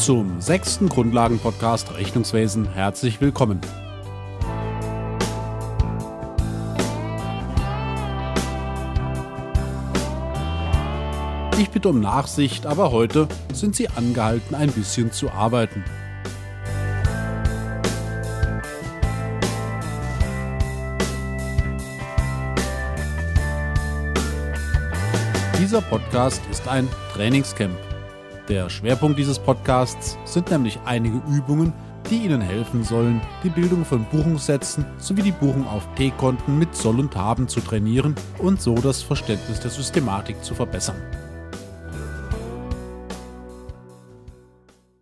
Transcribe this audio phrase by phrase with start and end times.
[0.00, 3.60] Zum sechsten Grundlagenpodcast Rechnungswesen herzlich willkommen.
[11.58, 15.84] Ich bitte um Nachsicht, aber heute sind Sie angehalten, ein bisschen zu arbeiten.
[25.60, 27.89] Dieser Podcast ist ein Trainingscamp.
[28.50, 31.72] Der Schwerpunkt dieses Podcasts sind nämlich einige Übungen,
[32.10, 36.98] die Ihnen helfen sollen, die Bildung von Buchungssätzen sowie die Buchung auf T-Konten mit Soll
[36.98, 41.00] und Haben zu trainieren und so das Verständnis der Systematik zu verbessern.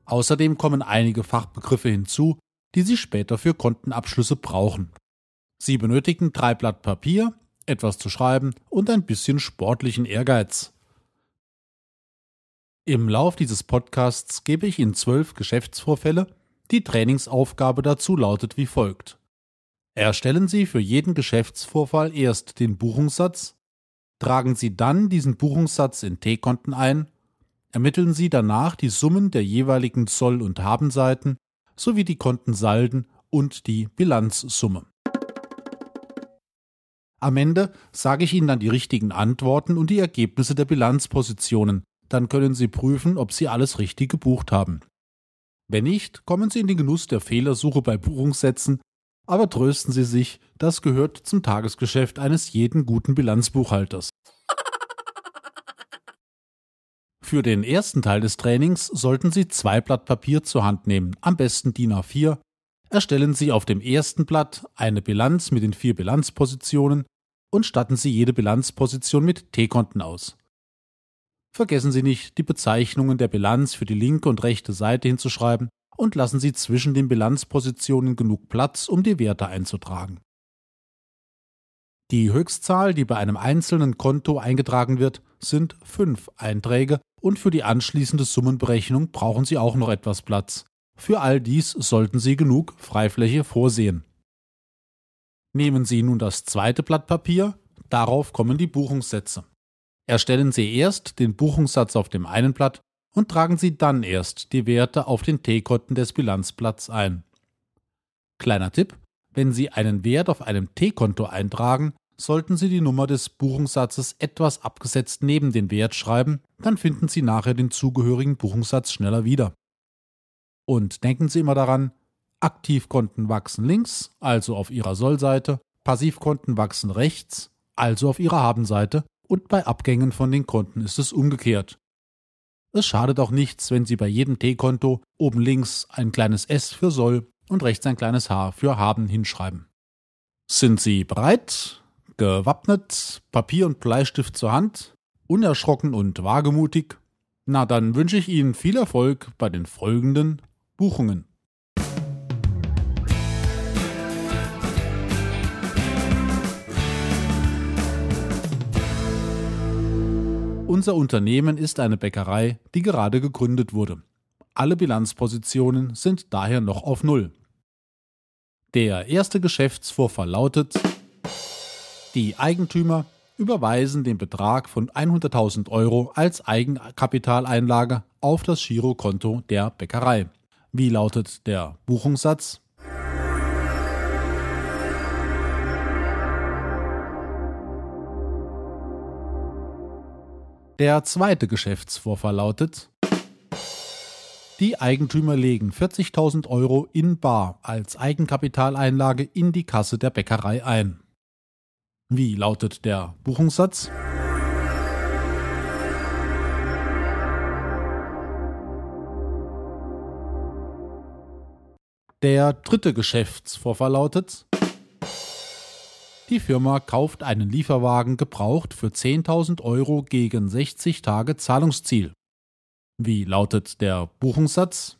[0.04, 2.38] Außerdem kommen einige Fachbegriffe hinzu,
[2.74, 4.92] die Sie später für Kontenabschlüsse brauchen.
[5.58, 7.32] Sie benötigen drei Blatt Papier,
[7.64, 10.74] etwas zu schreiben und ein bisschen sportlichen Ehrgeiz.
[12.88, 16.26] Im Lauf dieses Podcasts gebe ich Ihnen zwölf Geschäftsvorfälle.
[16.70, 19.18] Die Trainingsaufgabe dazu lautet wie folgt.
[19.94, 23.56] Erstellen Sie für jeden Geschäftsvorfall erst den Buchungssatz,
[24.18, 27.08] tragen Sie dann diesen Buchungssatz in T-Konten ein
[27.72, 31.36] ermitteln Sie danach die Summen der jeweiligen Soll- und Habenseiten
[31.76, 34.86] sowie die Kontensalden und die Bilanzsumme.
[37.20, 41.84] Am Ende sage ich Ihnen dann die richtigen Antworten und die Ergebnisse der Bilanzpositionen.
[42.08, 44.80] Dann können Sie prüfen, ob Sie alles richtig gebucht haben.
[45.70, 48.80] Wenn nicht, kommen Sie in den Genuss der Fehlersuche bei Buchungssätzen,
[49.26, 54.08] aber trösten Sie sich, das gehört zum Tagesgeschäft eines jeden guten Bilanzbuchhalters.
[57.22, 61.36] Für den ersten Teil des Trainings sollten Sie zwei Blatt Papier zur Hand nehmen, am
[61.36, 62.38] besten DIN A4.
[62.88, 67.04] Erstellen Sie auf dem ersten Blatt eine Bilanz mit den vier Bilanzpositionen
[67.50, 70.37] und statten Sie jede Bilanzposition mit T-Konten aus.
[71.54, 76.14] Vergessen Sie nicht, die Bezeichnungen der Bilanz für die linke und rechte Seite hinzuschreiben und
[76.14, 80.20] lassen Sie zwischen den Bilanzpositionen genug Platz, um die Werte einzutragen.
[82.10, 87.64] Die Höchstzahl, die bei einem einzelnen Konto eingetragen wird, sind fünf Einträge und für die
[87.64, 90.64] anschließende Summenberechnung brauchen Sie auch noch etwas Platz.
[90.96, 94.04] Für all dies sollten Sie genug Freifläche vorsehen.
[95.52, 99.44] Nehmen Sie nun das zweite Blatt Papier, darauf kommen die Buchungssätze.
[100.08, 102.80] Erstellen Sie erst den Buchungssatz auf dem einen Blatt
[103.14, 107.24] und tragen Sie dann erst die Werte auf den T-Konten des Bilanzblatts ein.
[108.38, 108.96] Kleiner Tipp,
[109.34, 114.64] wenn Sie einen Wert auf einem T-Konto eintragen, sollten Sie die Nummer des Buchungssatzes etwas
[114.64, 119.52] abgesetzt neben den Wert schreiben, dann finden Sie nachher den zugehörigen Buchungssatz schneller wieder.
[120.64, 121.92] Und denken Sie immer daran,
[122.40, 129.48] Aktivkonten wachsen links, also auf Ihrer Sollseite, Passivkonten wachsen rechts, also auf Ihrer Habenseite, und
[129.48, 131.78] bei Abgängen von den Konten ist es umgekehrt.
[132.72, 136.90] Es schadet auch nichts, wenn Sie bei jedem T-Konto oben links ein kleines S für
[136.90, 139.68] Soll und rechts ein kleines H für Haben hinschreiben.
[140.50, 141.82] Sind Sie bereit?
[142.16, 144.96] gewappnet, Papier und Bleistift zur Hand,
[145.28, 146.98] unerschrocken und wagemutig?
[147.46, 150.42] Na, dann wünsche ich Ihnen viel Erfolg bei den folgenden
[150.76, 151.27] Buchungen.
[160.78, 164.00] Unser Unternehmen ist eine Bäckerei, die gerade gegründet wurde.
[164.54, 167.32] Alle Bilanzpositionen sind daher noch auf Null.
[168.74, 170.74] Der erste Geschäftsvorfall lautet
[172.14, 173.06] die Eigentümer
[173.38, 180.28] überweisen den Betrag von 100.000 Euro als Eigenkapitaleinlage auf das Girokonto der Bäckerei.
[180.70, 182.60] Wie lautet der Buchungssatz?
[190.78, 192.88] Der zweite Geschäftsvorfall lautet,
[194.60, 201.00] die Eigentümer legen 40.000 Euro in Bar als Eigenkapitaleinlage in die Kasse der Bäckerei ein.
[202.08, 203.90] Wie lautet der Buchungssatz?
[212.22, 214.47] Der dritte Geschäftsvorfall lautet,
[216.28, 222.12] die Firma kauft einen Lieferwagen gebraucht für 10.000 Euro gegen 60 Tage Zahlungsziel.
[223.00, 224.98] Wie lautet der Buchungssatz?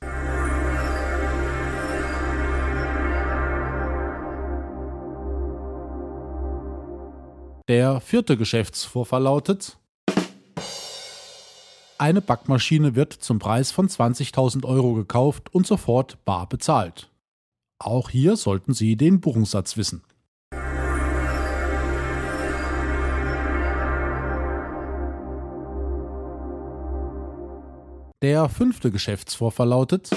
[7.69, 9.79] Der vierte Geschäftsvorfall lautet,
[12.01, 17.11] eine Backmaschine wird zum Preis von 20.000 Euro gekauft und sofort bar bezahlt.
[17.81, 20.05] Auch hier sollten Sie den Buchungssatz wissen.
[28.21, 30.11] Der fünfte Geschäftsvorfall lautet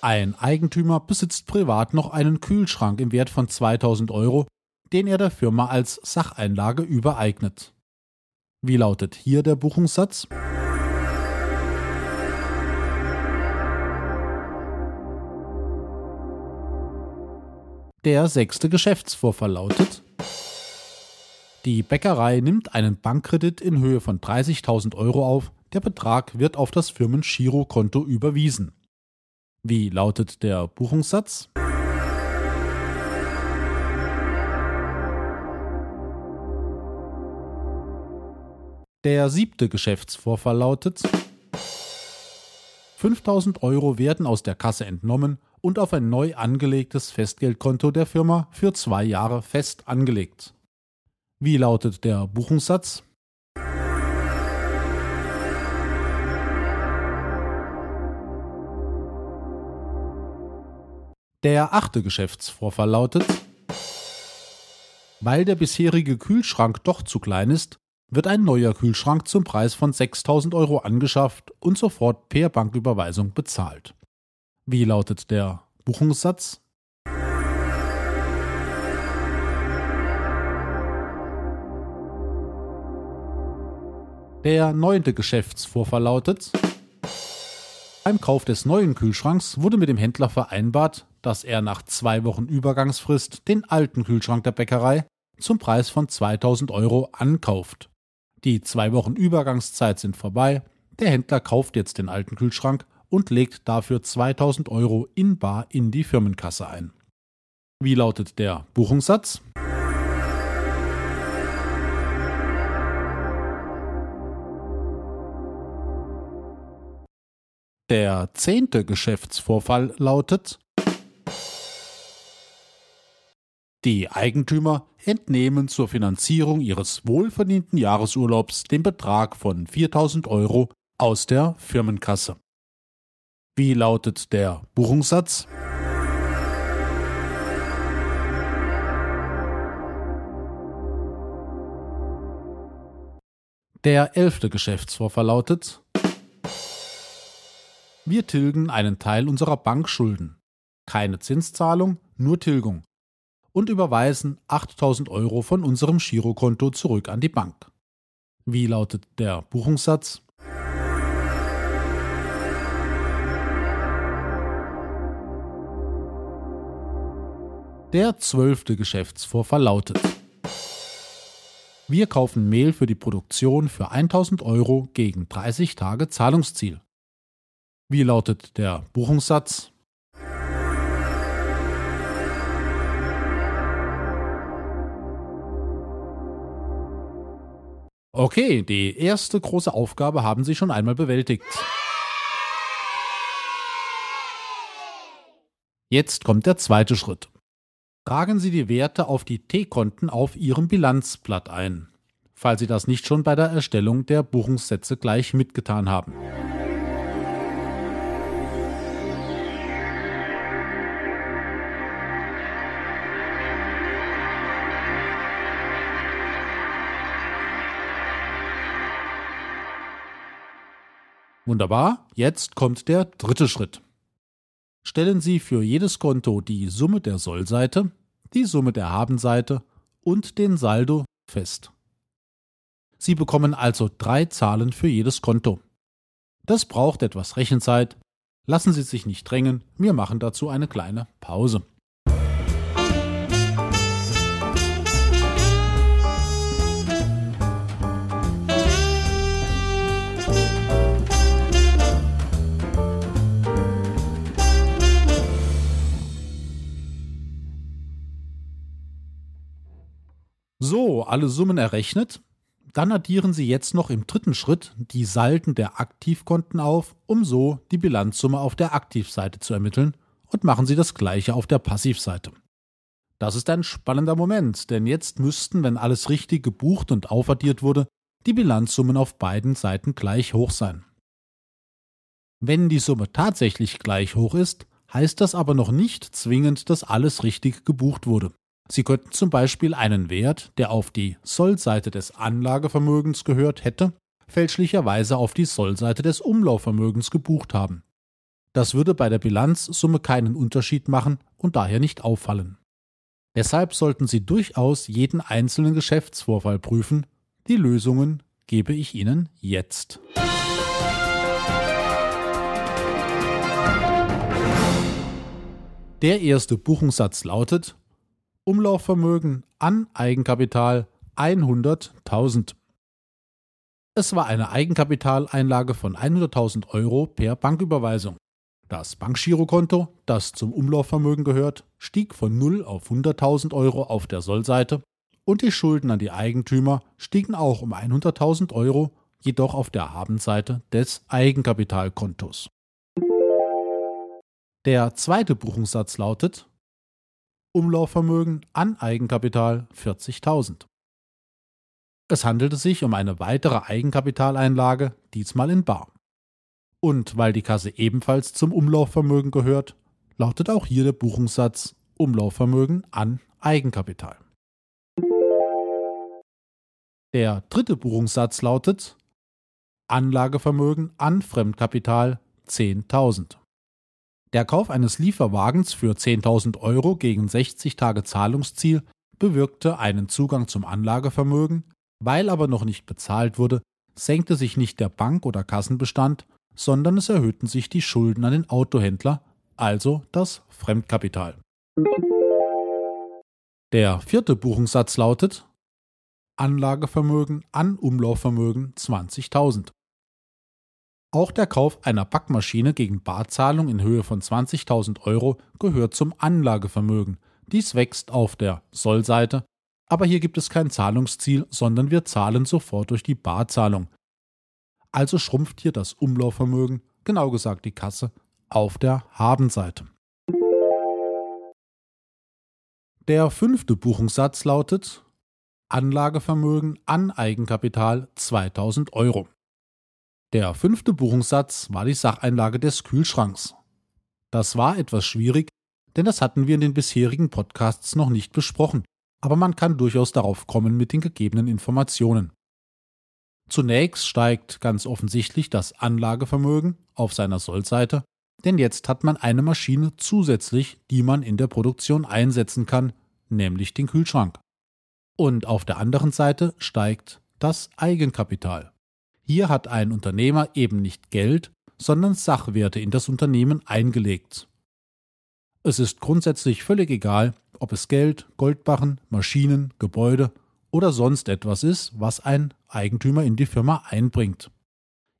[0.00, 4.46] Ein Eigentümer besitzt privat noch einen Kühlschrank im Wert von 2000 Euro,
[4.92, 7.74] den er der Firma als Sacheinlage übereignet.
[8.64, 10.28] Wie lautet hier der Buchungssatz?
[18.04, 20.04] Der sechste Geschäftsvorfall lautet
[21.64, 26.70] Die Bäckerei nimmt einen Bankkredit in Höhe von 30.000 Euro auf, der Betrag wird auf
[26.70, 28.72] das Firmen-Girokonto überwiesen.
[29.62, 31.48] Wie lautet der Buchungssatz?
[39.04, 41.02] Der siebte Geschäftsvorfall lautet
[42.96, 48.46] 5000 Euro werden aus der Kasse entnommen und auf ein neu angelegtes Festgeldkonto der Firma
[48.52, 50.54] für zwei Jahre fest angelegt.
[51.40, 53.02] Wie lautet der Buchungssatz?
[61.42, 63.24] Der achte Geschäftsvorfall lautet,
[65.20, 69.92] weil der bisherige Kühlschrank doch zu klein ist, wird ein neuer Kühlschrank zum Preis von
[69.92, 73.96] 6000 Euro angeschafft und sofort per Banküberweisung bezahlt.
[74.66, 76.60] Wie lautet der Buchungssatz?
[84.44, 86.52] Der neunte Geschäftsvorfall lautet,
[88.04, 92.46] beim Kauf des neuen Kühlschranks wurde mit dem Händler vereinbart, dass er nach zwei Wochen
[92.46, 95.06] Übergangsfrist den alten Kühlschrank der Bäckerei
[95.38, 97.88] zum Preis von 2000 Euro ankauft.
[98.44, 100.62] Die zwei Wochen Übergangszeit sind vorbei,
[100.98, 105.90] der Händler kauft jetzt den alten Kühlschrank und legt dafür 2000 Euro in bar in
[105.90, 106.92] die Firmenkasse ein.
[107.80, 109.40] Wie lautet der Buchungssatz?
[117.90, 120.58] Der zehnte Geschäftsvorfall lautet
[123.84, 130.68] Die Eigentümer entnehmen zur Finanzierung ihres wohlverdienten Jahresurlaubs den Betrag von 4000 Euro
[130.98, 132.36] aus der Firmenkasse.
[133.56, 135.48] Wie lautet der Buchungssatz?
[143.82, 145.82] Der elfte Geschäftsvorfall lautet
[148.04, 150.40] Wir tilgen einen Teil unserer Bankschulden.
[150.86, 152.84] Keine Zinszahlung, nur Tilgung.
[153.52, 157.70] Und überweisen 8000 Euro von unserem Girokonto zurück an die Bank.
[158.46, 160.22] Wie lautet der Buchungssatz?
[167.92, 170.00] Der zwölfte Geschäftsvorfall lautet
[171.88, 176.80] Wir kaufen Mehl für die Produktion für 1000 Euro gegen 30 Tage Zahlungsziel.
[177.90, 179.72] Wie lautet der Buchungssatz?
[188.14, 191.44] Okay, die erste große Aufgabe haben Sie schon einmal bewältigt.
[195.88, 197.30] Jetzt kommt der zweite Schritt.
[198.04, 201.88] Tragen Sie die Werte auf die T-Konten auf Ihrem Bilanzblatt ein,
[202.34, 206.12] falls Sie das nicht schon bei der Erstellung der Buchungssätze gleich mitgetan haben.
[221.52, 223.82] Wunderbar, jetzt kommt der dritte Schritt
[224.82, 227.90] stellen Sie für jedes Konto die Summe der Sollseite,
[228.34, 229.62] die Summe der Habenseite
[230.00, 231.72] und den Saldo fest.
[232.98, 235.60] Sie bekommen also drei Zahlen für jedes Konto.
[236.44, 237.96] Das braucht etwas Rechenzeit.
[238.46, 241.62] Lassen Sie sich nicht drängen, wir machen dazu eine kleine Pause.
[261.08, 262.20] Alle Summen errechnet.
[262.72, 267.58] Dann addieren Sie jetzt noch im dritten Schritt die Salden der Aktivkonten auf, um so
[267.70, 269.94] die Bilanzsumme auf der Aktivseite zu ermitteln
[270.26, 272.32] und machen Sie das gleiche auf der Passivseite.
[273.18, 277.86] Das ist ein spannender Moment, denn jetzt müssten, wenn alles richtig gebucht und aufaddiert wurde,
[278.26, 280.84] die Bilanzsummen auf beiden Seiten gleich hoch sein.
[282.40, 287.22] Wenn die Summe tatsächlich gleich hoch ist, heißt das aber noch nicht zwingend, dass alles
[287.22, 288.32] richtig gebucht wurde.
[288.70, 293.92] Sie könnten zum Beispiel einen Wert, der auf die Sollseite des Anlagevermögens gehört hätte,
[294.28, 297.82] fälschlicherweise auf die Sollseite des Umlaufvermögens gebucht haben.
[298.54, 302.58] Das würde bei der Bilanzsumme keinen Unterschied machen und daher nicht auffallen.
[303.34, 307.06] Deshalb sollten Sie durchaus jeden einzelnen Geschäftsvorfall prüfen.
[307.48, 310.00] Die Lösungen gebe ich Ihnen jetzt.
[316.02, 317.76] Der erste Buchungssatz lautet
[318.44, 322.56] Umlaufvermögen an Eigenkapital 100.000.
[323.94, 328.16] Es war eine Eigenkapitaleinlage von 100.000 Euro per Banküberweisung.
[328.68, 334.82] Das Bankgirokonto, das zum Umlaufvermögen gehört, stieg von 0 auf 100.000 Euro auf der Sollseite
[335.24, 340.62] und die Schulden an die Eigentümer stiegen auch um 100.000 Euro, jedoch auf der Habenseite
[340.72, 342.48] des Eigenkapitalkontos.
[344.64, 346.48] Der zweite Buchungssatz lautet
[347.54, 350.66] Umlaufvermögen an Eigenkapital 40.000.
[352.08, 355.92] Es handelte sich um eine weitere Eigenkapitaleinlage, diesmal in Bar.
[356.80, 359.76] Und weil die Kasse ebenfalls zum Umlaufvermögen gehört,
[360.16, 364.18] lautet auch hier der Buchungssatz Umlaufvermögen an Eigenkapital.
[367.12, 368.96] Der dritte Buchungssatz lautet
[369.88, 372.18] Anlagevermögen an Fremdkapital
[372.48, 373.41] 10.000.
[374.32, 378.82] Der Kauf eines Lieferwagens für 10.000 Euro gegen 60 Tage Zahlungsziel
[379.18, 381.64] bewirkte einen Zugang zum Anlagevermögen,
[382.02, 383.60] weil aber noch nicht bezahlt wurde,
[383.94, 386.24] senkte sich nicht der Bank- oder Kassenbestand,
[386.54, 389.22] sondern es erhöhten sich die Schulden an den Autohändler,
[389.56, 391.36] also das Fremdkapital.
[393.72, 395.46] Der vierte Buchungssatz lautet
[396.36, 399.68] Anlagevermögen an Umlaufvermögen 20.000.
[401.14, 407.18] Auch der Kauf einer Backmaschine gegen Barzahlung in Höhe von 20.000 Euro gehört zum Anlagevermögen.
[407.46, 409.44] Dies wächst auf der Sollseite,
[409.86, 413.88] aber hier gibt es kein Zahlungsziel, sondern wir zahlen sofort durch die Barzahlung.
[414.90, 418.10] Also schrumpft hier das Umlaufvermögen, genau gesagt die Kasse,
[418.48, 419.86] auf der Habenseite.
[423.06, 425.04] Der fünfte Buchungssatz lautet
[425.68, 429.28] Anlagevermögen an Eigenkapital 2000 Euro.
[430.32, 433.54] Der fünfte Buchungssatz war die Sacheinlage des Kühlschranks.
[434.30, 435.50] Das war etwas schwierig,
[435.94, 438.82] denn das hatten wir in den bisherigen Podcasts noch nicht besprochen,
[439.20, 442.32] aber man kann durchaus darauf kommen mit den gegebenen Informationen.
[443.50, 448.02] Zunächst steigt ganz offensichtlich das Anlagevermögen auf seiner Sollseite,
[448.42, 452.94] denn jetzt hat man eine Maschine zusätzlich, die man in der Produktion einsetzen kann,
[453.28, 454.38] nämlich den Kühlschrank.
[455.18, 458.72] Und auf der anderen Seite steigt das Eigenkapital.
[459.24, 464.48] Hier hat ein Unternehmer eben nicht Geld, sondern Sachwerte in das Unternehmen eingelegt.
[465.62, 470.32] Es ist grundsätzlich völlig egal, ob es Geld, Goldbarren, Maschinen, Gebäude
[470.72, 474.50] oder sonst etwas ist, was ein Eigentümer in die Firma einbringt.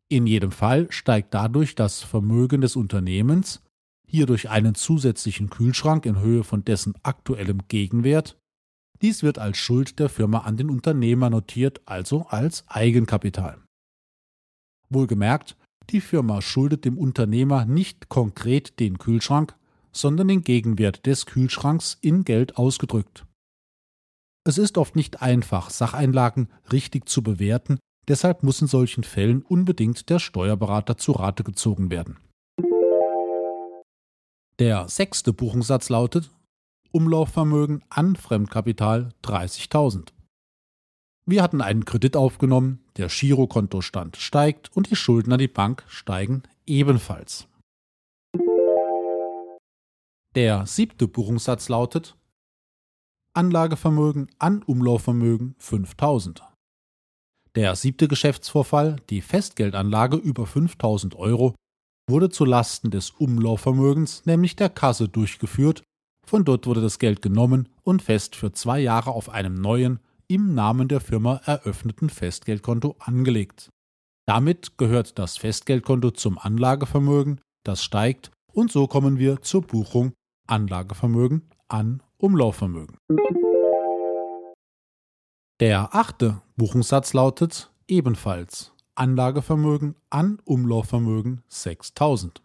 [0.09, 3.63] In jedem Fall steigt dadurch das Vermögen des Unternehmens,
[4.07, 8.37] hier durch einen zusätzlichen Kühlschrank in Höhe von dessen aktuellem Gegenwert.
[9.01, 13.59] Dies wird als Schuld der Firma an den Unternehmer notiert, also als Eigenkapital.
[14.95, 15.57] Wohlgemerkt,
[15.91, 19.55] die Firma schuldet dem Unternehmer nicht konkret den Kühlschrank,
[19.93, 23.27] sondern den Gegenwert des Kühlschranks in Geld ausgedrückt.
[24.45, 30.09] Es ist oft nicht einfach, Sacheinlagen richtig zu bewerten, deshalb muss in solchen Fällen unbedingt
[30.09, 32.17] der Steuerberater zu Rate gezogen werden.
[34.59, 36.31] Der sechste Buchungssatz lautet
[36.91, 40.09] Umlaufvermögen an Fremdkapital 30.000.
[41.25, 46.43] Wir hatten einen Kredit aufgenommen, der Girokontostand steigt und die Schulden an die Bank steigen
[46.67, 47.47] ebenfalls.
[50.35, 52.17] Der siebte Buchungssatz lautet
[53.35, 56.43] Anlagevermögen an Umlaufvermögen 5000.
[57.55, 61.55] Der siebte Geschäftsvorfall, die Festgeldanlage über 5000 Euro,
[62.09, 65.83] wurde zu Lasten des Umlaufvermögens, nämlich der Kasse, durchgeführt.
[66.27, 70.01] Von dort wurde das Geld genommen und fest für zwei Jahre auf einem neuen,
[70.33, 73.69] im Namen der Firma eröffneten Festgeldkonto angelegt.
[74.27, 80.13] Damit gehört das Festgeldkonto zum Anlagevermögen, das steigt, und so kommen wir zur Buchung
[80.47, 82.97] Anlagevermögen an Umlaufvermögen.
[85.61, 92.43] Der achte Buchungssatz lautet ebenfalls Anlagevermögen an Umlaufvermögen 6000.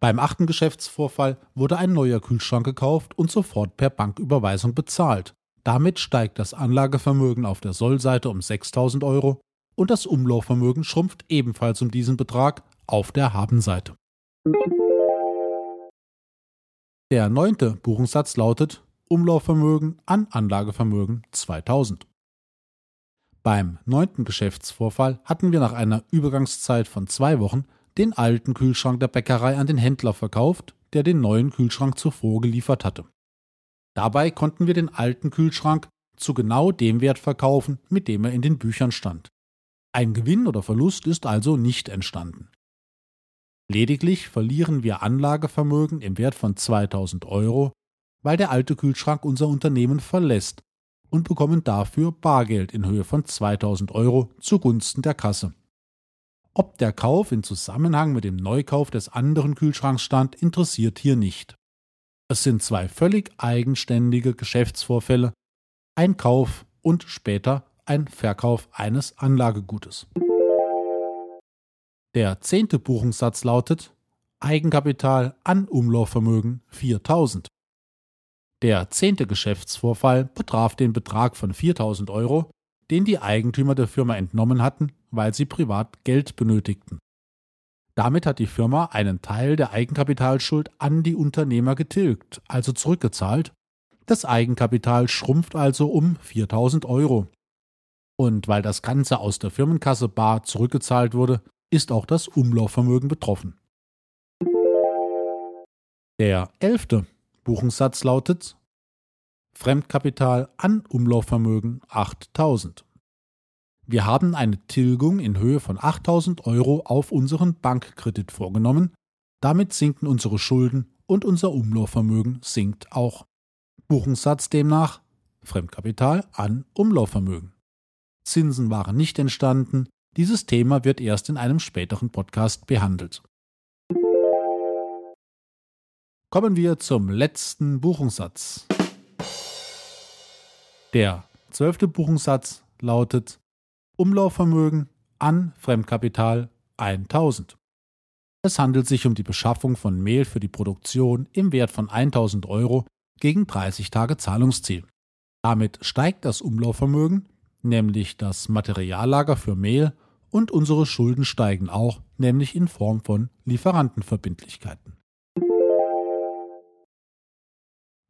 [0.00, 5.34] Beim achten Geschäftsvorfall wurde ein neuer Kühlschrank gekauft und sofort per Banküberweisung bezahlt.
[5.64, 9.40] Damit steigt das Anlagevermögen auf der Sollseite um 6000 Euro
[9.74, 13.96] und das Umlaufvermögen schrumpft ebenfalls um diesen Betrag auf der Habenseite.
[17.10, 22.06] Der neunte Buchungssatz lautet Umlaufvermögen an Anlagevermögen 2000.
[23.42, 27.64] Beim neunten Geschäftsvorfall hatten wir nach einer Übergangszeit von zwei Wochen
[27.96, 32.84] den alten Kühlschrank der Bäckerei an den Händler verkauft, der den neuen Kühlschrank zuvor geliefert
[32.84, 33.04] hatte.
[33.98, 38.42] Dabei konnten wir den alten Kühlschrank zu genau dem Wert verkaufen, mit dem er in
[38.42, 39.28] den Büchern stand.
[39.92, 42.48] Ein Gewinn oder Verlust ist also nicht entstanden.
[43.68, 47.72] Lediglich verlieren wir Anlagevermögen im Wert von 2000 Euro,
[48.22, 50.62] weil der alte Kühlschrank unser Unternehmen verlässt
[51.10, 55.54] und bekommen dafür Bargeld in Höhe von 2000 Euro zugunsten der Kasse.
[56.54, 61.57] Ob der Kauf in Zusammenhang mit dem Neukauf des anderen Kühlschranks stand, interessiert hier nicht.
[62.30, 65.32] Es sind zwei völlig eigenständige Geschäftsvorfälle,
[65.94, 70.06] ein Kauf und später ein Verkauf eines Anlagegutes.
[72.14, 73.94] Der zehnte Buchungssatz lautet
[74.40, 77.48] Eigenkapital an Umlaufvermögen 4000.
[78.62, 82.50] Der zehnte Geschäftsvorfall betraf den Betrag von 4000 Euro,
[82.90, 86.98] den die Eigentümer der Firma entnommen hatten, weil sie privat Geld benötigten.
[87.98, 93.52] Damit hat die Firma einen Teil der Eigenkapitalschuld an die Unternehmer getilgt, also zurückgezahlt.
[94.06, 97.26] Das Eigenkapital schrumpft also um 4000 Euro.
[98.16, 103.58] Und weil das Ganze aus der Firmenkasse bar zurückgezahlt wurde, ist auch das Umlaufvermögen betroffen.
[106.20, 107.04] Der elfte
[107.42, 108.56] Buchungssatz lautet
[109.56, 112.84] Fremdkapital an Umlaufvermögen 8000.
[113.90, 118.92] Wir haben eine Tilgung in Höhe von 8000 Euro auf unseren Bankkredit vorgenommen.
[119.40, 123.24] Damit sinken unsere Schulden und unser Umlaufvermögen sinkt auch.
[123.86, 125.00] Buchungssatz demnach
[125.42, 127.54] Fremdkapital an Umlaufvermögen.
[128.24, 129.88] Zinsen waren nicht entstanden.
[130.18, 133.22] Dieses Thema wird erst in einem späteren Podcast behandelt.
[136.30, 138.66] Kommen wir zum letzten Buchungssatz.
[140.92, 143.40] Der zwölfte Buchungssatz lautet
[144.00, 147.58] Umlaufvermögen an Fremdkapital 1000.
[148.42, 152.46] Es handelt sich um die Beschaffung von Mehl für die Produktion im Wert von 1000
[152.46, 152.86] Euro
[153.18, 154.84] gegen 30 Tage Zahlungsziel.
[155.42, 157.28] Damit steigt das Umlaufvermögen,
[157.62, 159.92] nämlich das Materiallager für Mehl,
[160.30, 164.96] und unsere Schulden steigen auch, nämlich in Form von Lieferantenverbindlichkeiten.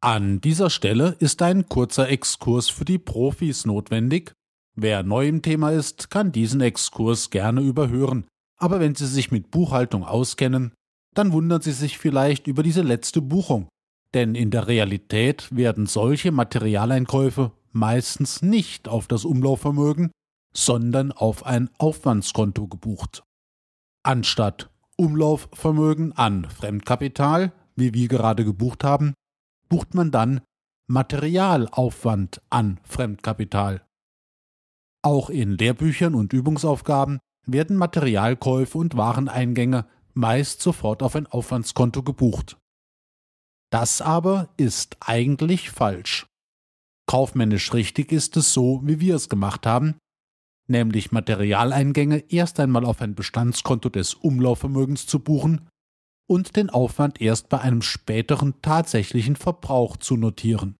[0.01, 4.35] An dieser Stelle ist ein kurzer Exkurs für die Profis notwendig.
[4.81, 9.51] Wer neu im Thema ist, kann diesen Exkurs gerne überhören, aber wenn Sie sich mit
[9.51, 10.71] Buchhaltung auskennen,
[11.13, 13.67] dann wundern Sie sich vielleicht über diese letzte Buchung,
[14.13, 20.11] denn in der Realität werden solche Materialeinkäufe meistens nicht auf das Umlaufvermögen,
[20.53, 23.23] sondern auf ein Aufwandskonto gebucht.
[24.01, 29.13] Anstatt Umlaufvermögen an Fremdkapital, wie wir gerade gebucht haben,
[29.67, 30.39] bucht man dann
[30.87, 33.81] Materialaufwand an Fremdkapital.
[35.01, 42.57] Auch in Lehrbüchern und Übungsaufgaben werden Materialkäufe und Wareneingänge meist sofort auf ein Aufwandskonto gebucht.
[43.71, 46.27] Das aber ist eigentlich falsch.
[47.07, 49.97] Kaufmännisch richtig ist es so, wie wir es gemacht haben,
[50.67, 55.67] nämlich Materialeingänge erst einmal auf ein Bestandskonto des Umlaufvermögens zu buchen
[56.29, 60.75] und den Aufwand erst bei einem späteren tatsächlichen Verbrauch zu notieren.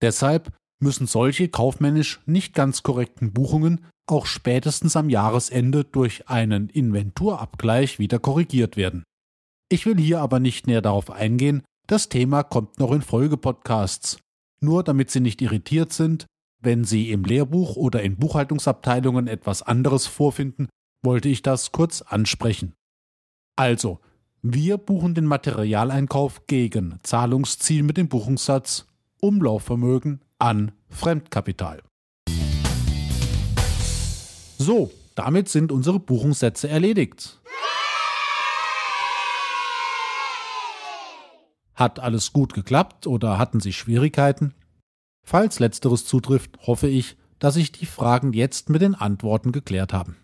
[0.00, 7.98] Deshalb müssen solche kaufmännisch nicht ganz korrekten Buchungen auch spätestens am Jahresende durch einen Inventurabgleich
[7.98, 9.04] wieder korrigiert werden.
[9.68, 14.18] Ich will hier aber nicht näher darauf eingehen, das Thema kommt noch in Folgepodcasts.
[14.60, 16.26] Nur damit Sie nicht irritiert sind,
[16.60, 20.68] wenn Sie im Lehrbuch oder in Buchhaltungsabteilungen etwas anderes vorfinden,
[21.02, 22.74] wollte ich das kurz ansprechen.
[23.56, 24.00] Also,
[24.42, 28.86] wir buchen den Materialeinkauf gegen Zahlungsziel mit dem Buchungssatz
[29.20, 31.84] Umlaufvermögen an Fremdkapital.
[34.58, 37.40] So, damit sind unsere Buchungssätze erledigt.
[41.76, 44.52] Hat alles gut geklappt oder hatten Sie Schwierigkeiten?
[45.24, 50.16] Falls letzteres zutrifft, hoffe ich, dass sich die Fragen jetzt mit den Antworten geklärt haben.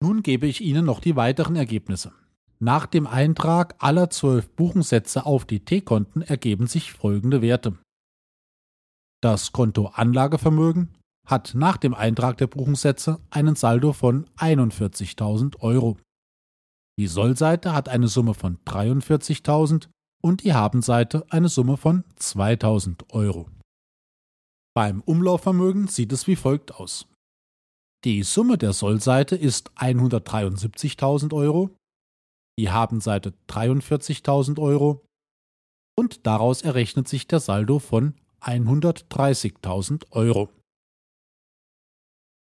[0.00, 2.12] Nun gebe ich Ihnen noch die weiteren Ergebnisse.
[2.60, 7.76] Nach dem Eintrag aller zwölf Buchungssätze auf die T-Konten ergeben sich folgende Werte.
[9.26, 10.94] Das Konto Anlagevermögen
[11.26, 15.96] hat nach dem Eintrag der Buchungssätze einen Saldo von 41.000 Euro.
[16.96, 19.88] Die Sollseite hat eine Summe von 43.000
[20.22, 23.50] und die Habenseite eine Summe von 2.000 Euro.
[24.76, 27.08] Beim Umlaufvermögen sieht es wie folgt aus.
[28.04, 31.70] Die Summe der Sollseite ist 173.000 Euro,
[32.60, 35.04] die Habenseite 43.000 Euro
[35.98, 40.50] und daraus errechnet sich der Saldo von 130.000 Euro.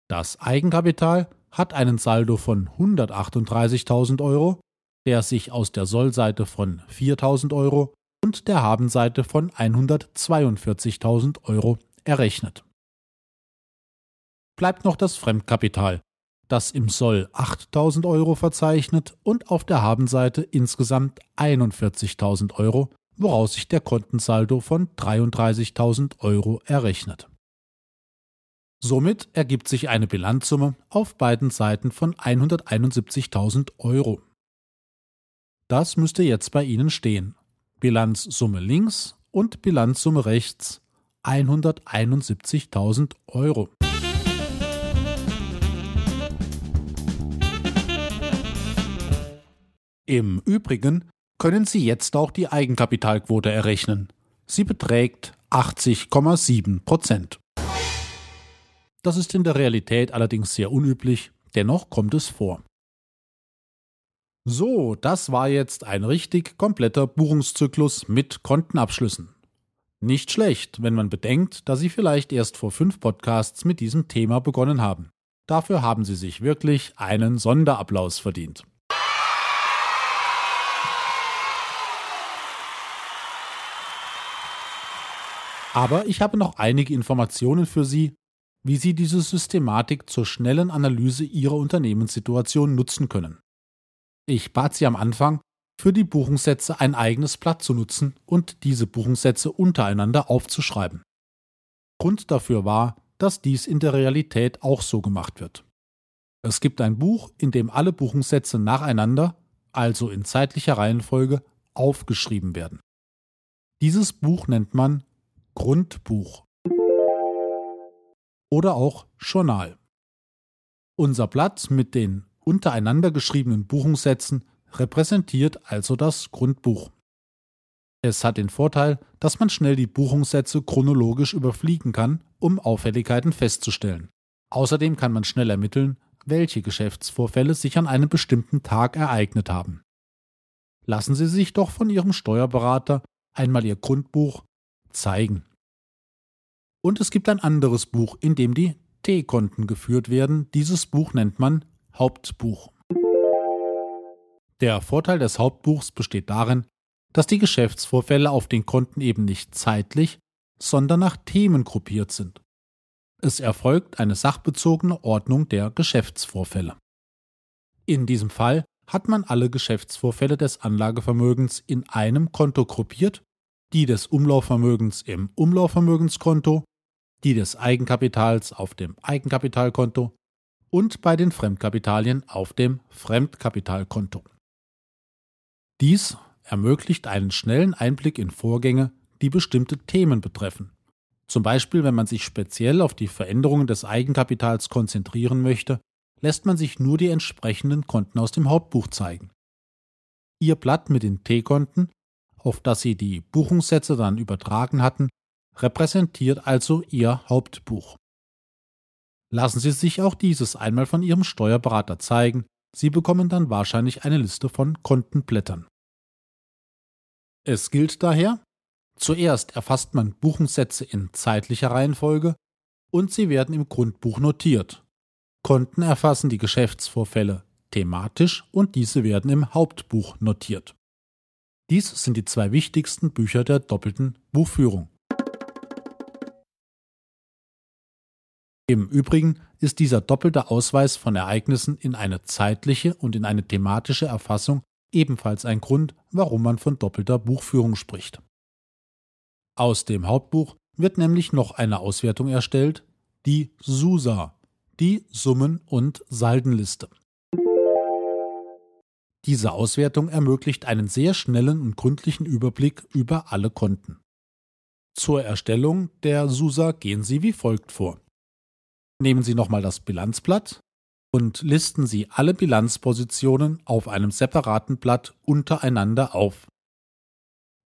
[0.09, 4.61] Das Eigenkapital hat einen Saldo von 138.000 Euro,
[5.07, 12.65] der sich aus der Sollseite von 4.000 Euro und der Habenseite von 142.000 Euro errechnet.
[14.57, 16.01] Bleibt noch das Fremdkapital,
[16.49, 23.69] das im Soll 8.000 Euro verzeichnet und auf der Habenseite insgesamt 41.000 Euro, woraus sich
[23.69, 27.29] der Kontensaldo von 33.000 Euro errechnet.
[28.81, 34.21] Somit ergibt sich eine Bilanzsumme auf beiden Seiten von 171.000 Euro.
[35.69, 37.35] Das müsste jetzt bei Ihnen stehen.
[37.81, 40.83] Bilanzsumme links und Bilanzsumme rechts
[41.23, 43.71] 171.000 Euro.
[50.07, 51.09] Im Übrigen
[51.45, 54.09] können Sie jetzt auch die Eigenkapitalquote errechnen.
[54.47, 57.39] Sie beträgt 80,7 Prozent.
[59.03, 62.63] Das ist in der Realität allerdings sehr unüblich, dennoch kommt es vor.
[64.47, 69.35] So, das war jetzt ein richtig kompletter Buchungszyklus mit Kontenabschlüssen.
[70.01, 74.41] Nicht schlecht, wenn man bedenkt, dass Sie vielleicht erst vor fünf Podcasts mit diesem Thema
[74.41, 75.11] begonnen haben.
[75.47, 78.65] Dafür haben Sie sich wirklich einen Sonderapplaus verdient.
[85.75, 88.15] Aber ich habe noch einige Informationen für Sie,
[88.63, 93.41] wie Sie diese Systematik zur schnellen Analyse Ihrer Unternehmenssituation nutzen können.
[94.27, 95.41] Ich bat Sie am Anfang,
[95.81, 101.03] für die Buchungssätze ein eigenes Blatt zu nutzen und diese Buchungssätze untereinander aufzuschreiben.
[102.01, 105.65] Grund dafür war, dass dies in der Realität auch so gemacht wird.
[106.43, 109.37] Es gibt ein Buch, in dem alle Buchungssätze nacheinander,
[109.73, 111.43] also in zeitlicher Reihenfolge,
[111.75, 112.81] aufgeschrieben werden.
[113.83, 115.03] Dieses Buch nennt man
[115.55, 116.45] Grundbuch
[118.51, 119.79] oder auch Journal.
[120.97, 126.91] Unser Blatt mit den untereinander geschriebenen Buchungssätzen repräsentiert also das Grundbuch.
[128.03, 134.11] Es hat den Vorteil, dass man schnell die Buchungssätze chronologisch überfliegen kann, um Auffälligkeiten festzustellen.
[134.51, 139.83] Außerdem kann man schnell ermitteln, welche Geschäftsvorfälle sich an einem bestimmten Tag ereignet haben.
[140.85, 144.45] Lassen Sie sich doch von Ihrem Steuerberater einmal Ihr Grundbuch
[144.95, 145.45] zeigen.
[146.83, 150.51] Und es gibt ein anderes Buch, in dem die T-Konten geführt werden.
[150.53, 152.73] Dieses Buch nennt man Hauptbuch.
[154.61, 156.67] Der Vorteil des Hauptbuchs besteht darin,
[157.13, 160.19] dass die Geschäftsvorfälle auf den Konten eben nicht zeitlich,
[160.59, 162.41] sondern nach Themen gruppiert sind.
[163.23, 166.77] Es erfolgt eine sachbezogene Ordnung der Geschäftsvorfälle.
[167.87, 173.23] In diesem Fall hat man alle Geschäftsvorfälle des Anlagevermögens in einem Konto gruppiert
[173.75, 176.65] die des Umlaufvermögens im Umlaufvermögenskonto,
[177.25, 180.15] die des Eigenkapitals auf dem Eigenkapitalkonto
[180.71, 184.23] und bei den Fremdkapitalien auf dem Fremdkapitalkonto.
[185.81, 190.71] Dies ermöglicht einen schnellen Einblick in Vorgänge, die bestimmte Themen betreffen.
[191.27, 195.81] Zum Beispiel, wenn man sich speziell auf die Veränderungen des Eigenkapitals konzentrieren möchte,
[196.21, 199.31] lässt man sich nur die entsprechenden Konten aus dem Hauptbuch zeigen.
[200.39, 201.91] Ihr Blatt mit den T-Konten
[202.45, 205.09] auf das sie die Buchungssätze dann übertragen hatten,
[205.57, 207.97] repräsentiert also ihr Hauptbuch.
[209.33, 212.45] Lassen Sie sich auch dieses einmal von Ihrem Steuerberater zeigen,
[212.77, 215.69] Sie bekommen dann wahrscheinlich eine Liste von Kontenblättern.
[217.47, 218.43] Es gilt daher,
[218.99, 222.35] zuerst erfasst man Buchungssätze in zeitlicher Reihenfolge
[222.91, 224.85] und sie werden im Grundbuch notiert.
[225.43, 230.75] Konten erfassen die Geschäftsvorfälle thematisch und diese werden im Hauptbuch notiert.
[231.71, 234.89] Dies sind die zwei wichtigsten Bücher der doppelten Buchführung.
[238.67, 244.07] Im Übrigen ist dieser doppelte Ausweis von Ereignissen in eine zeitliche und in eine thematische
[244.07, 248.23] Erfassung ebenfalls ein Grund, warum man von doppelter Buchführung spricht.
[249.57, 252.85] Aus dem Hauptbuch wird nämlich noch eine Auswertung erstellt,
[253.27, 254.35] die SUSA,
[254.81, 256.89] die Summen- und Saldenliste.
[259.27, 264.01] Diese Auswertung ermöglicht einen sehr schnellen und gründlichen Überblick über alle Konten.
[264.95, 268.01] Zur Erstellung der SUSA gehen Sie wie folgt vor.
[269.01, 270.61] Nehmen Sie nochmal das Bilanzblatt
[271.11, 276.47] und listen Sie alle Bilanzpositionen auf einem separaten Blatt untereinander auf.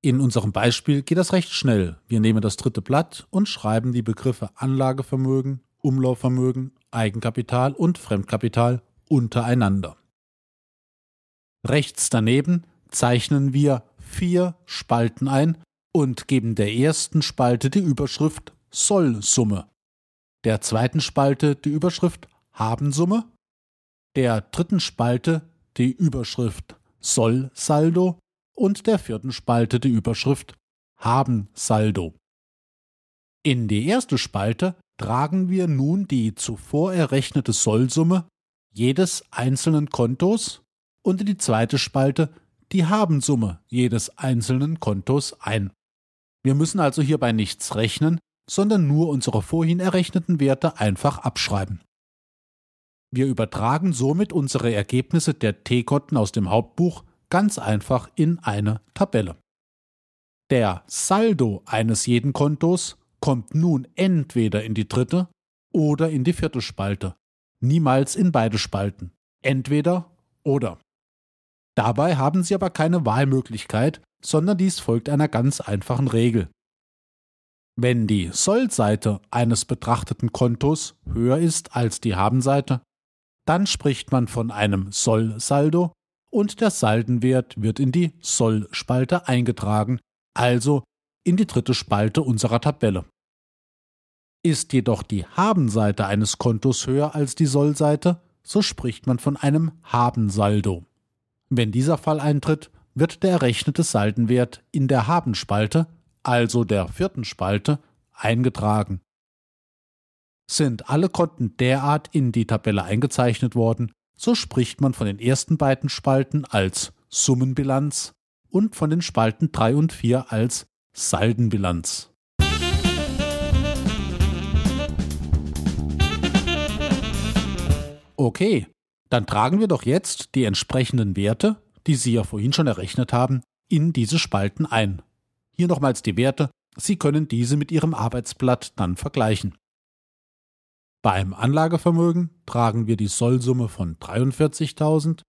[0.01, 1.97] In unserem Beispiel geht das recht schnell.
[2.07, 9.97] Wir nehmen das dritte Blatt und schreiben die Begriffe Anlagevermögen, Umlaufvermögen, Eigenkapital und Fremdkapital untereinander.
[11.67, 15.57] Rechts daneben zeichnen wir vier Spalten ein
[15.93, 19.69] und geben der ersten Spalte die Überschrift Sollsumme.
[20.43, 23.29] der zweiten Spalte die Überschrift Habensumme,
[24.15, 28.19] der dritten Spalte die Überschrift Sollsaldo
[28.55, 30.55] und der vierten Spalte die Überschrift
[30.97, 32.15] Habensaldo.
[33.43, 38.27] In die erste Spalte tragen wir nun die zuvor errechnete Sollsumme
[38.73, 40.61] jedes einzelnen Kontos
[41.07, 42.33] und in die zweite Spalte
[42.73, 45.71] die Habensumme jedes einzelnen Kontos ein.
[46.43, 51.81] Wir müssen also hierbei nichts rechnen, sondern nur unsere vorhin errechneten Werte einfach abschreiben.
[53.09, 59.37] Wir übertragen somit unsere Ergebnisse der T-Konten aus dem Hauptbuch ganz einfach in eine Tabelle.
[60.49, 65.29] Der Saldo eines jeden Kontos kommt nun entweder in die dritte
[65.73, 67.15] oder in die vierte Spalte,
[67.61, 70.11] niemals in beide Spalten, entweder
[70.43, 70.79] oder.
[71.77, 76.49] Dabei haben Sie aber keine Wahlmöglichkeit, sondern dies folgt einer ganz einfachen Regel.
[77.79, 82.81] Wenn die Sollseite eines betrachteten Kontos höher ist als die Habenseite,
[83.45, 85.93] dann spricht man von einem Sollsaldo
[86.31, 89.99] und der Saldenwert wird in die Soll-Spalte eingetragen,
[90.33, 90.83] also
[91.23, 93.05] in die dritte Spalte unserer Tabelle.
[94.43, 99.73] Ist jedoch die Habenseite eines Kontos höher als die Sollseite, so spricht man von einem
[99.83, 100.83] Habensaldo.
[101.49, 105.87] Wenn dieser Fall eintritt, wird der errechnete Saldenwert in der Habenspalte,
[106.23, 107.79] also der vierten Spalte,
[108.11, 109.01] eingetragen.
[110.49, 115.57] Sind alle Konten derart in die Tabelle eingezeichnet worden, so spricht man von den ersten
[115.57, 118.13] beiden Spalten als Summenbilanz
[118.49, 122.11] und von den Spalten 3 und 4 als Saldenbilanz.
[128.15, 128.65] Okay,
[129.09, 133.41] dann tragen wir doch jetzt die entsprechenden Werte, die Sie ja vorhin schon errechnet haben,
[133.69, 135.01] in diese Spalten ein.
[135.51, 139.55] Hier nochmals die Werte, Sie können diese mit Ihrem Arbeitsblatt dann vergleichen.
[141.01, 145.21] Beim Anlagevermögen tragen wir die Sollsumme von 43.000,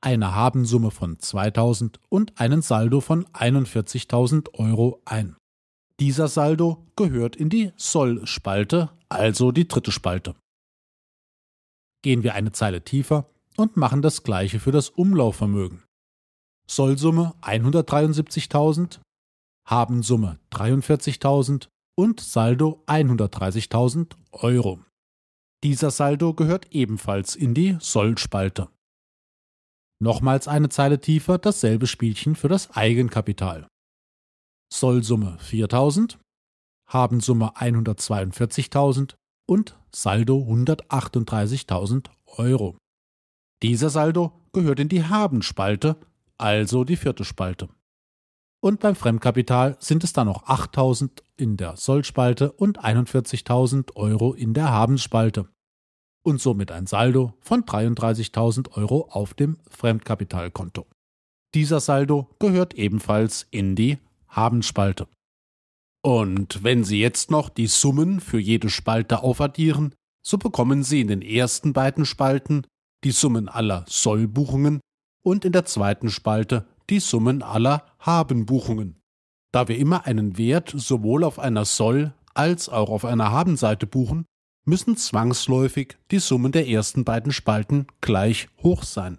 [0.00, 5.36] eine Habensumme von 2.000 und einen Saldo von 41.000 Euro ein.
[5.98, 10.34] Dieser Saldo gehört in die Soll-Spalte, also die dritte Spalte
[12.04, 15.82] gehen wir eine Zeile tiefer und machen das gleiche für das Umlaufvermögen.
[16.68, 19.00] Sollsumme 173.000,
[19.66, 24.84] Habensumme 43.000 und Saldo 130.000 Euro.
[25.62, 28.68] Dieser Saldo gehört ebenfalls in die Sollspalte.
[29.98, 33.66] Nochmals eine Zeile tiefer dasselbe Spielchen für das Eigenkapital.
[34.70, 36.18] Sollsumme 4000,
[36.86, 39.14] Habensumme 142.000
[39.46, 42.76] und Saldo 138.000 Euro.
[43.62, 45.96] Dieser Saldo gehört in die Habenspalte,
[46.38, 47.68] also die vierte Spalte.
[48.60, 54.54] Und beim Fremdkapital sind es dann noch 8.000 in der Sollspalte und 41.000 Euro in
[54.54, 55.48] der Habensspalte.
[56.22, 60.86] Und somit ein Saldo von 33.000 Euro auf dem Fremdkapitalkonto.
[61.54, 65.06] Dieser Saldo gehört ebenfalls in die Habensspalte.
[66.04, 71.08] Und wenn Sie jetzt noch die Summen für jede Spalte aufaddieren, so bekommen Sie in
[71.08, 72.66] den ersten beiden Spalten
[73.04, 74.80] die Summen aller Sollbuchungen
[75.24, 79.00] und in der zweiten Spalte die Summen aller Habenbuchungen.
[79.50, 84.26] Da wir immer einen Wert sowohl auf einer Soll- als auch auf einer Habenseite buchen,
[84.66, 89.18] müssen zwangsläufig die Summen der ersten beiden Spalten gleich hoch sein.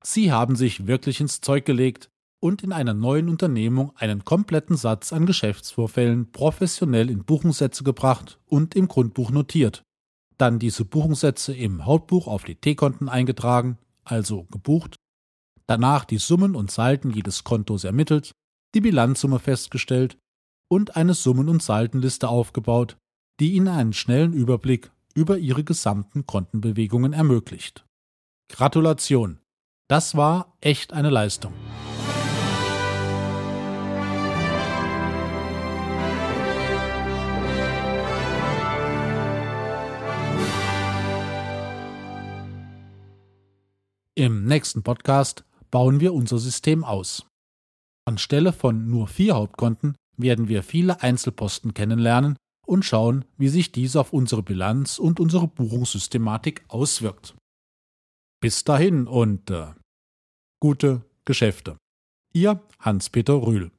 [0.00, 2.08] Sie haben sich wirklich ins Zeug gelegt,
[2.44, 8.74] und in einer neuen Unternehmung einen kompletten Satz an Geschäftsvorfällen professionell in Buchungssätze gebracht und
[8.74, 9.82] im Grundbuch notiert.
[10.36, 14.96] Dann diese Buchungssätze im Hauptbuch auf die T-Konten eingetragen, also gebucht.
[15.66, 18.32] Danach die Summen und Salden jedes Kontos ermittelt,
[18.74, 20.18] die Bilanzsumme festgestellt
[20.68, 22.98] und eine Summen- und Saldenliste aufgebaut,
[23.40, 27.86] die Ihnen einen schnellen Überblick über Ihre gesamten Kontenbewegungen ermöglicht.
[28.50, 29.38] Gratulation.
[29.88, 31.54] Das war echt eine Leistung.
[44.16, 47.26] Im nächsten Podcast bauen wir unser System aus.
[48.06, 53.96] Anstelle von nur vier Hauptkonten werden wir viele Einzelposten kennenlernen und schauen, wie sich dies
[53.96, 57.34] auf unsere Bilanz und unsere Buchungssystematik auswirkt.
[58.40, 59.72] Bis dahin und äh,
[60.60, 61.76] gute Geschäfte.
[62.32, 63.72] Ihr Hans-Peter Rühl.